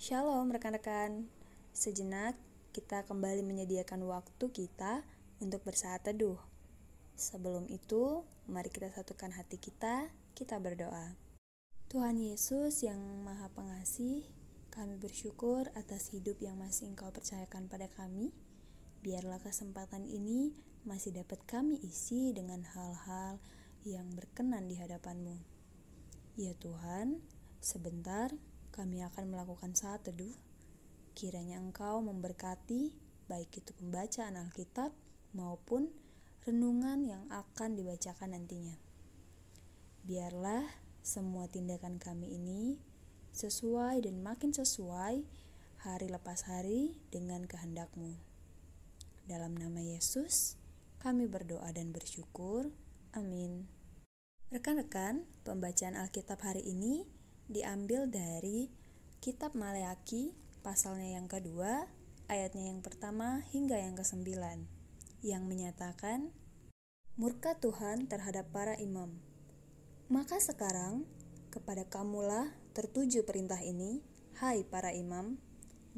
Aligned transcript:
Shalom 0.00 0.48
rekan-rekan. 0.48 1.28
Sejenak 1.76 2.32
kita 2.72 3.04
kembali 3.04 3.44
menyediakan 3.44 4.08
waktu 4.08 4.48
kita 4.48 5.04
untuk 5.44 5.60
bersaat 5.60 6.00
teduh. 6.08 6.40
Sebelum 7.20 7.68
itu, 7.68 8.24
mari 8.48 8.72
kita 8.72 8.88
satukan 8.88 9.28
hati 9.36 9.60
kita, 9.60 10.08
kita 10.32 10.56
berdoa. 10.56 11.20
Tuhan 11.92 12.16
Yesus 12.16 12.80
yang 12.80 12.96
Maha 13.28 13.52
Pengasih, 13.52 14.24
kami 14.72 14.96
bersyukur 14.96 15.68
atas 15.76 16.16
hidup 16.16 16.40
yang 16.40 16.56
masih 16.56 16.88
Engkau 16.88 17.12
percayakan 17.12 17.68
pada 17.68 17.92
kami. 17.92 18.32
Biarlah 19.04 19.44
kesempatan 19.44 20.08
ini 20.08 20.56
masih 20.88 21.12
dapat 21.12 21.44
kami 21.44 21.76
isi 21.84 22.32
dengan 22.32 22.64
hal-hal 22.72 23.36
yang 23.84 24.08
berkenan 24.16 24.64
di 24.64 24.80
hadapan-Mu. 24.80 25.36
Ya 26.40 26.56
Tuhan, 26.56 27.20
sebentar 27.60 28.32
kami 28.70 29.02
akan 29.02 29.30
melakukan 29.30 29.74
saat 29.74 30.06
teduh. 30.06 30.34
Kiranya 31.14 31.58
Engkau 31.58 32.00
memberkati 32.00 32.94
baik 33.30 33.62
itu 33.62 33.70
pembacaan 33.78 34.38
Alkitab 34.38 34.90
maupun 35.34 35.90
renungan 36.42 37.04
yang 37.06 37.24
akan 37.30 37.78
dibacakan 37.78 38.34
nantinya. 38.34 38.74
Biarlah 40.02 40.64
semua 41.04 41.46
tindakan 41.46 42.00
kami 42.00 42.34
ini 42.34 42.80
sesuai 43.30 44.02
dan 44.08 44.18
makin 44.24 44.50
sesuai 44.50 45.22
hari 45.86 46.06
lepas 46.10 46.44
hari 46.50 46.98
dengan 47.14 47.46
kehendakmu. 47.46 48.18
Dalam 49.24 49.54
nama 49.54 49.78
Yesus, 49.78 50.58
kami 50.98 51.30
berdoa 51.30 51.70
dan 51.70 51.94
bersyukur. 51.94 52.68
Amin. 53.14 53.70
Rekan-rekan, 54.50 55.24
pembacaan 55.46 55.94
Alkitab 55.94 56.42
hari 56.42 56.66
ini 56.66 57.06
diambil 57.50 58.06
dari 58.06 58.70
kitab 59.18 59.58
Maleaki 59.58 60.30
pasalnya 60.62 61.18
yang 61.18 61.26
kedua, 61.26 61.90
ayatnya 62.30 62.70
yang 62.70 62.78
pertama 62.78 63.42
hingga 63.50 63.74
yang 63.74 63.98
kesembilan, 63.98 64.70
yang 65.26 65.50
menyatakan 65.50 66.30
murka 67.18 67.58
Tuhan 67.58 68.06
terhadap 68.06 68.54
para 68.54 68.78
imam. 68.78 69.18
Maka 70.06 70.38
sekarang 70.38 71.02
kepada 71.50 71.82
kamulah 71.90 72.54
tertuju 72.70 73.26
perintah 73.26 73.58
ini, 73.58 73.98
hai 74.38 74.62
para 74.62 74.94
imam, 74.94 75.34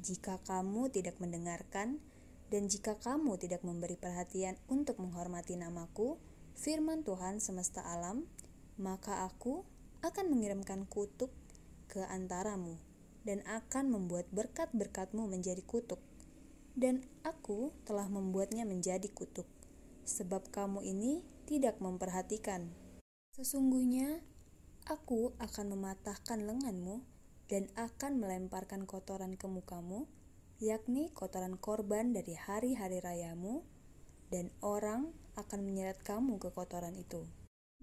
jika 0.01 0.41
kamu 0.49 0.89
tidak 0.89 1.21
mendengarkan 1.21 2.01
dan 2.49 2.65
jika 2.65 2.97
kamu 2.97 3.37
tidak 3.37 3.61
memberi 3.61 4.01
perhatian 4.01 4.57
untuk 4.73 4.97
menghormati 5.05 5.61
namaku, 5.61 6.17
firman 6.57 7.05
Tuhan 7.05 7.45
semesta 7.45 7.85
alam, 7.85 8.25
maka 8.81 9.29
aku 9.29 9.69
akan 10.01 10.33
mengirimkan 10.33 10.89
kutuk 10.89 11.31
ke 11.93 12.01
antaramu 12.09 12.81
dan 13.29 13.45
akan 13.45 13.93
membuat 13.93 14.25
berkat-berkatmu 14.33 15.29
menjadi 15.29 15.61
kutuk. 15.61 16.01
Dan 16.73 17.05
aku 17.21 17.77
telah 17.85 18.09
membuatnya 18.09 18.65
menjadi 18.65 19.05
kutuk, 19.13 19.45
sebab 20.09 20.49
kamu 20.49 20.81
ini 20.89 21.21
tidak 21.45 21.77
memperhatikan. 21.85 22.73
Sesungguhnya 23.37 24.25
aku 24.89 25.37
akan 25.37 25.77
mematahkan 25.77 26.41
lenganmu 26.49 27.05
dan 27.53 27.69
akan 27.77 28.17
melemparkan 28.17 28.89
kotoran 28.89 29.37
ke 29.37 29.45
mukamu, 29.45 30.09
yakni 30.65 31.13
kotoran 31.13 31.61
korban 31.61 32.17
dari 32.17 32.33
hari-hari 32.33 33.05
rayamu, 33.05 33.69
dan 34.33 34.49
orang 34.65 35.13
akan 35.37 35.61
menyeret 35.61 36.01
kamu 36.01 36.41
ke 36.41 36.49
kotoran 36.57 36.97
itu. 36.97 37.29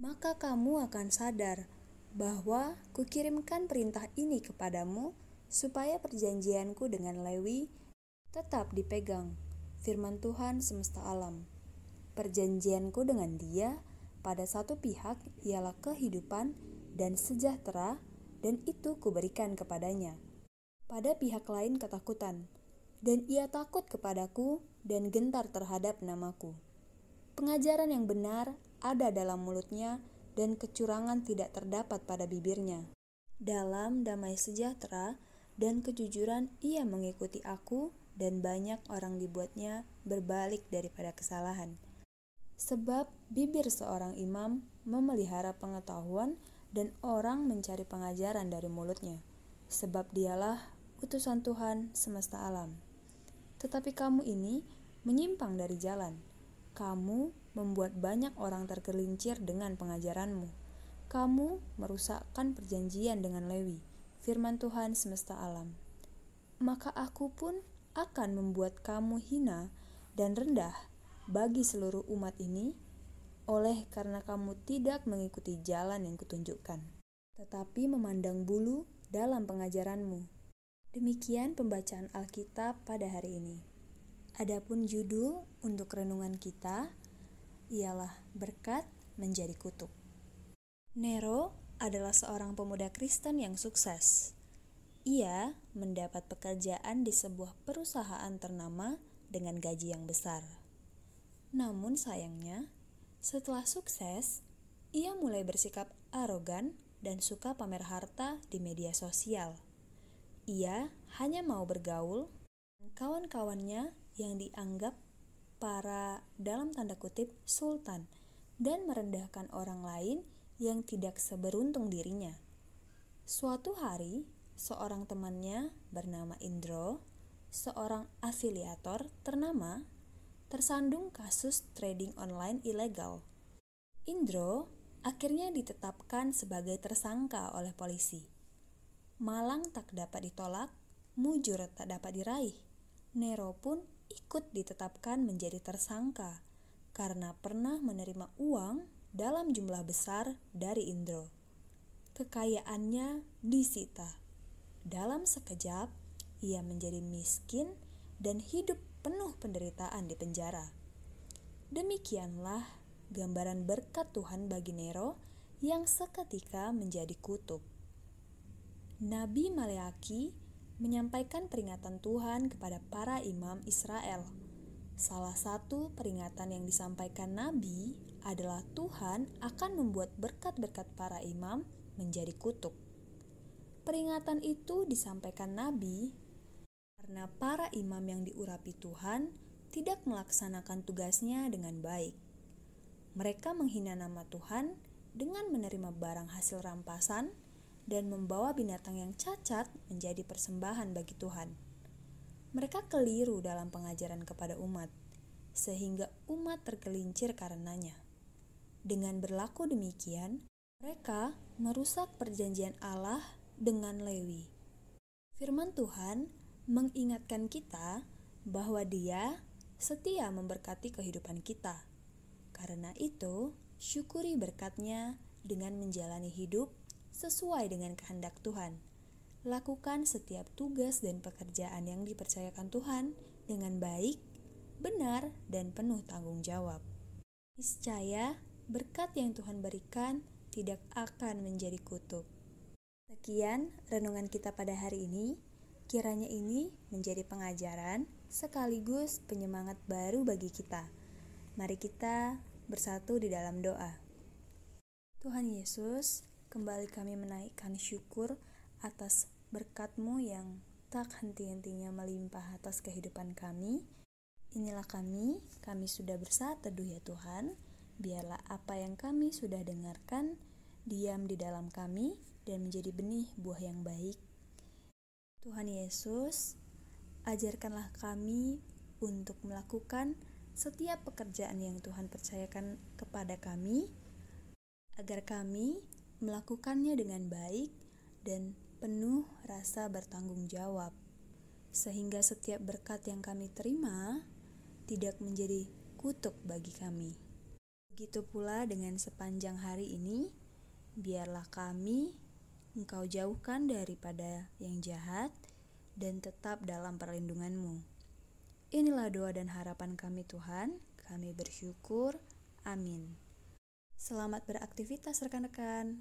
Maka 0.01 0.33
kamu 0.41 0.89
akan 0.89 1.13
sadar 1.13 1.69
bahwa 2.13 2.77
kukirimkan 2.93 3.69
perintah 3.69 4.09
ini 4.17 4.41
kepadamu 4.41 5.13
supaya 5.49 5.97
perjanjianku 5.97 6.89
dengan 6.89 7.21
Lewi 7.25 7.69
tetap 8.29 8.73
dipegang. 8.73 9.33
Firman 9.81 10.19
Tuhan 10.19 10.61
semesta 10.61 11.01
alam. 11.01 11.47
Perjanjianku 12.13 13.07
dengan 13.07 13.39
dia 13.39 13.79
pada 14.19 14.43
satu 14.43 14.77
pihak 14.77 15.17
ialah 15.47 15.73
kehidupan 15.79 16.53
dan 16.93 17.15
sejahtera 17.15 17.97
dan 18.43 18.59
itu 18.67 18.99
kuberikan 18.99 19.55
kepadanya. 19.55 20.19
Pada 20.89 21.15
pihak 21.15 21.45
lain 21.47 21.79
ketakutan, 21.79 22.49
dan 22.99 23.23
ia 23.31 23.47
takut 23.47 23.87
kepadaku 23.87 24.59
dan 24.83 25.07
gentar 25.13 25.47
terhadap 25.47 26.03
namaku. 26.03 26.51
Pengajaran 27.39 27.95
yang 27.95 28.03
benar 28.03 28.51
ada 28.83 29.11
dalam 29.15 29.39
mulutnya 29.39 30.03
dan 30.39 30.55
kecurangan 30.55 31.27
tidak 31.27 31.51
terdapat 31.51 31.99
pada 32.07 32.23
bibirnya. 32.23 32.87
Dalam 33.43 34.07
damai 34.07 34.39
sejahtera 34.39 35.19
dan 35.59 35.83
kejujuran 35.83 36.47
ia 36.63 36.87
mengikuti 36.87 37.43
aku 37.43 37.91
dan 38.15 38.39
banyak 38.39 38.79
orang 38.87 39.19
dibuatnya 39.19 39.83
berbalik 40.07 40.63
daripada 40.71 41.11
kesalahan. 41.11 41.75
Sebab 42.55 43.11
bibir 43.27 43.67
seorang 43.67 44.15
imam 44.15 44.63
memelihara 44.87 45.51
pengetahuan 45.59 46.39
dan 46.71 46.95
orang 47.03 47.43
mencari 47.43 47.83
pengajaran 47.83 48.47
dari 48.47 48.71
mulutnya. 48.71 49.19
Sebab 49.67 50.15
dialah 50.15 50.59
utusan 51.03 51.43
Tuhan 51.43 51.91
semesta 51.91 52.47
alam. 52.47 52.79
Tetapi 53.59 53.91
kamu 53.91 54.23
ini 54.23 54.63
menyimpang 55.03 55.59
dari 55.59 55.75
jalan. 55.75 56.15
Kamu 56.75 57.31
membuat 57.57 57.97
banyak 57.97 58.33
orang 58.37 58.69
tergelincir 58.69 59.39
dengan 59.41 59.75
pengajaranmu. 59.75 60.49
Kamu 61.09 61.47
merusakkan 61.81 62.53
perjanjian 62.53 63.25
dengan 63.25 63.49
Lewi, 63.49 63.81
firman 64.21 64.61
Tuhan 64.61 64.93
semesta 64.93 65.37
alam. 65.41 65.73
Maka 66.61 66.93
aku 66.93 67.33
pun 67.33 67.65
akan 67.97 68.37
membuat 68.37 68.85
kamu 68.85 69.17
hina 69.17 69.73
dan 70.13 70.37
rendah 70.37 70.75
bagi 71.25 71.65
seluruh 71.65 72.05
umat 72.13 72.37
ini, 72.37 72.77
oleh 73.49 73.89
karena 73.89 74.21
kamu 74.21 74.53
tidak 74.69 75.09
mengikuti 75.09 75.57
jalan 75.65 76.05
yang 76.05 76.17
kutunjukkan, 76.17 76.81
tetapi 77.37 77.89
memandang 77.89 78.45
bulu 78.45 78.85
dalam 79.09 79.49
pengajaranmu. 79.49 80.29
Demikian 80.93 81.57
pembacaan 81.57 82.09
Alkitab 82.13 82.81
pada 82.85 83.09
hari 83.09 83.41
ini. 83.41 83.61
Adapun 84.37 84.85
judul 84.85 85.45
untuk 85.61 85.93
renungan 85.93 86.37
kita 86.37 86.93
ialah 87.69 88.21
berkat 88.33 88.83
menjadi 89.15 89.53
kutuk. 89.55 89.93
Nero 90.97 91.53
adalah 91.79 92.11
seorang 92.11 92.57
pemuda 92.57 92.91
Kristen 92.91 93.39
yang 93.39 93.55
sukses. 93.55 94.35
Ia 95.07 95.55
mendapat 95.77 96.27
pekerjaan 96.27 97.07
di 97.07 97.15
sebuah 97.15 97.55
perusahaan 97.63 98.35
ternama 98.35 98.99
dengan 99.31 99.61
gaji 99.61 99.95
yang 99.95 100.03
besar. 100.03 100.43
Namun 101.55 101.95
sayangnya, 101.95 102.67
setelah 103.23 103.63
sukses, 103.63 104.43
ia 104.91 105.15
mulai 105.15 105.45
bersikap 105.45 105.89
arogan 106.11 106.75
dan 106.99 107.23
suka 107.23 107.55
pamer 107.55 107.87
harta 107.87 108.41
di 108.51 108.59
media 108.59 108.91
sosial. 108.91 109.55
Ia 110.49 110.91
hanya 111.21 111.45
mau 111.45 111.63
bergaul 111.63 112.27
kawan-kawannya 112.97 113.95
yang 114.19 114.33
dianggap 114.35 114.97
para 115.59 116.23
dalam 116.39 116.71
tanda 116.71 116.95
kutip 116.95 117.35
sultan 117.43 118.07
dan 118.55 118.87
merendahkan 118.87 119.51
orang 119.51 119.83
lain 119.83 120.17
yang 120.59 120.83
tidak 120.87 121.19
seberuntung 121.19 121.91
dirinya. 121.91 122.31
Suatu 123.27 123.75
hari, 123.75 124.23
seorang 124.55 125.03
temannya 125.03 125.71
bernama 125.91 126.39
Indro, 126.39 127.03
seorang 127.51 128.07
afiliator 128.23 129.07
ternama, 129.23 129.83
tersandung 130.47 131.11
kasus 131.11 131.67
trading 131.75 132.15
online 132.15 132.63
ilegal. 132.63 133.21
Indro 134.07 134.71
akhirnya 135.03 135.53
ditetapkan 135.53 136.33
sebagai 136.33 136.75
tersangka 136.81 137.53
oleh 137.53 137.75
polisi. 137.75 138.25
Malang 139.19 139.67
tak 139.75 139.91
dapat 139.91 140.31
ditolak, 140.31 140.71
mujur 141.19 141.59
tak 141.75 141.91
dapat 141.91 142.15
diraih. 142.15 142.55
Nero 143.15 143.55
pun 143.59 143.83
ikut 144.09 144.49
ditetapkan 144.51 145.21
menjadi 145.21 145.61
tersangka 145.61 146.41
karena 146.91 147.37
pernah 147.39 147.77
menerima 147.79 148.27
uang 148.41 148.83
dalam 149.13 149.53
jumlah 149.53 149.81
besar 149.85 150.37
dari 150.53 150.89
Indro. 150.89 151.29
Kekayaannya 152.17 153.23
disita. 153.39 154.19
Dalam 154.83 155.23
sekejap, 155.23 155.87
ia 156.43 156.61
menjadi 156.65 156.99
miskin 156.99 157.71
dan 158.19 158.43
hidup 158.43 158.75
penuh 158.99 159.31
penderitaan 159.39 160.11
di 160.11 160.15
penjara. 160.19 160.67
Demikianlah 161.71 162.65
gambaran 163.13 163.63
berkat 163.63 164.11
Tuhan 164.11 164.51
bagi 164.51 164.75
Nero 164.75 165.15
yang 165.63 165.87
seketika 165.87 166.71
menjadi 166.75 167.15
kutub. 167.19 167.63
Nabi 168.99 169.47
Maleaki 169.47 170.35
menyampaikan 170.79 171.51
peringatan 171.51 171.99
Tuhan 171.99 172.47
kepada 172.47 172.79
para 172.87 173.19
imam 173.19 173.59
Israel. 173.67 174.23
Salah 174.95 175.35
satu 175.35 175.91
peringatan 175.95 176.55
yang 176.55 176.63
disampaikan 176.63 177.35
Nabi 177.35 177.95
adalah 178.23 178.63
Tuhan 178.75 179.27
akan 179.43 179.71
membuat 179.75 180.11
berkat-berkat 180.15 180.87
para 180.95 181.19
imam 181.23 181.67
menjadi 181.99 182.31
kutuk. 182.35 182.75
Peringatan 183.83 184.39
itu 184.43 184.87
disampaikan 184.87 185.55
Nabi 185.55 186.15
karena 186.99 187.27
para 187.39 187.67
imam 187.75 188.03
yang 188.03 188.23
diurapi 188.23 188.75
Tuhan 188.79 189.31
tidak 189.71 190.03
melaksanakan 190.07 190.83
tugasnya 190.83 191.47
dengan 191.51 191.79
baik. 191.79 192.15
Mereka 193.19 193.51
menghina 193.55 193.95
nama 193.99 194.23
Tuhan 194.27 194.75
dengan 195.11 195.51
menerima 195.51 195.91
barang 195.91 196.31
hasil 196.31 196.63
rampasan 196.63 197.35
dan 197.89 198.05
membawa 198.13 198.53
binatang 198.53 199.01
yang 199.01 199.17
cacat 199.17 199.65
menjadi 199.89 200.21
persembahan 200.21 200.93
bagi 200.93 201.17
Tuhan. 201.17 201.49
Mereka 202.53 202.85
keliru 202.85 203.41
dalam 203.41 203.73
pengajaran 203.73 204.21
kepada 204.21 204.61
umat, 204.61 204.93
sehingga 205.57 206.13
umat 206.29 206.61
tergelincir 206.61 207.33
karenanya. 207.33 207.97
Dengan 208.85 209.17
berlaku 209.17 209.65
demikian, 209.65 210.45
mereka 210.79 211.33
merusak 211.57 212.13
perjanjian 212.21 212.77
Allah 212.79 213.19
dengan 213.57 214.05
Lewi. 214.05 214.47
Firman 215.35 215.73
Tuhan 215.73 216.29
mengingatkan 216.69 217.49
kita 217.49 218.05
bahwa 218.45 218.85
Dia 218.85 219.41
setia 219.81 220.29
memberkati 220.29 220.93
kehidupan 220.93 221.41
kita. 221.41 221.83
Karena 222.55 222.93
itu, 222.95 223.51
syukuri 223.79 224.35
berkatnya 224.39 225.19
dengan 225.43 225.75
menjalani 225.79 226.31
hidup 226.31 226.78
sesuai 227.13 227.71
dengan 227.71 227.93
kehendak 227.97 228.37
Tuhan. 228.41 228.79
Lakukan 229.47 230.03
setiap 230.03 230.49
tugas 230.59 230.99
dan 230.99 231.23
pekerjaan 231.23 231.87
yang 231.87 232.03
dipercayakan 232.03 232.67
Tuhan 232.67 233.15
dengan 233.47 233.79
baik, 233.79 234.19
benar, 234.83 235.31
dan 235.47 235.71
penuh 235.71 236.03
tanggung 236.03 236.43
jawab. 236.43 236.83
Niscaya 237.55 238.39
berkat 238.69 239.11
yang 239.15 239.31
Tuhan 239.31 239.63
berikan 239.63 240.21
tidak 240.51 240.79
akan 240.93 241.41
menjadi 241.41 241.79
kutuk. 241.81 242.27
Sekian 243.09 243.73
renungan 243.89 244.29
kita 244.29 244.53
pada 244.53 244.77
hari 244.77 245.09
ini. 245.09 245.39
Kiranya 245.89 246.29
ini 246.29 246.69
menjadi 246.93 247.25
pengajaran 247.25 248.05
sekaligus 248.29 249.25
penyemangat 249.25 249.73
baru 249.89 250.21
bagi 250.21 250.53
kita. 250.53 250.85
Mari 251.57 251.81
kita 251.81 252.37
bersatu 252.69 253.17
di 253.17 253.33
dalam 253.33 253.57
doa. 253.65 253.97
Tuhan 255.19 255.49
Yesus, 255.49 256.21
Kembali 256.49 256.89
kami 256.89 257.13
menaikkan 257.13 257.77
syukur 257.77 258.33
atas 258.81 259.29
berkat-Mu 259.53 260.17
yang 260.17 260.65
tak 260.89 261.21
henti-hentinya 261.21 261.93
melimpah 261.93 262.57
atas 262.57 262.81
kehidupan 262.81 263.37
kami. 263.37 263.85
Inilah 264.57 264.81
kami, 264.89 265.45
kami 265.61 265.85
sudah 265.85 266.17
bersaat 266.17 266.65
teduh 266.65 266.89
ya 266.89 266.97
Tuhan. 267.05 267.53
Biarlah 268.01 268.41
apa 268.49 268.81
yang 268.81 268.97
kami 268.97 269.29
sudah 269.29 269.61
dengarkan 269.61 270.41
diam 270.89 271.29
di 271.29 271.37
dalam 271.37 271.69
kami 271.69 272.17
dan 272.49 272.65
menjadi 272.65 272.97
benih 272.97 273.29
buah 273.37 273.61
yang 273.61 273.85
baik. 273.85 274.17
Tuhan 275.45 275.69
Yesus, 275.69 276.57
ajarkanlah 277.29 277.93
kami 278.01 278.57
untuk 279.05 279.37
melakukan 279.45 280.17
setiap 280.57 281.05
pekerjaan 281.05 281.61
yang 281.61 281.77
Tuhan 281.77 282.09
percayakan 282.09 282.81
kepada 282.97 283.37
kami, 283.37 283.85
agar 284.97 285.21
kami 285.21 285.85
melakukannya 286.19 286.95
dengan 286.99 287.27
baik 287.31 287.71
dan 288.23 288.55
penuh 288.79 289.27
rasa 289.47 289.87
bertanggung 289.91 290.47
jawab, 290.47 290.91
sehingga 291.71 292.23
setiap 292.23 292.63
berkat 292.63 293.03
yang 293.07 293.19
kami 293.19 293.51
terima 293.51 294.23
tidak 294.87 295.19
menjadi 295.19 295.67
kutuk 295.99 296.35
bagi 296.47 296.71
kami. 296.75 297.15
Begitu 297.91 298.23
pula 298.23 298.63
dengan 298.63 298.95
sepanjang 298.95 299.59
hari 299.59 299.91
ini, 299.95 300.31
biarlah 300.95 301.47
kami 301.51 302.15
Engkau 302.77 303.03
jauhkan 303.03 303.65
daripada 303.65 304.47
yang 304.61 304.79
jahat 304.79 305.33
dan 305.99 306.21
tetap 306.23 306.63
dalam 306.63 306.95
perlindunganmu. 306.95 307.81
Inilah 308.69 309.09
doa 309.09 309.33
dan 309.33 309.49
harapan 309.51 309.97
kami 309.97 310.23
Tuhan, 310.23 310.77
kami 311.09 311.33
bersyukur. 311.33 312.15
Amin. 312.63 313.28
Selamat 313.99 314.47
beraktivitas 314.47 315.19
rekan-rekan. 315.19 315.99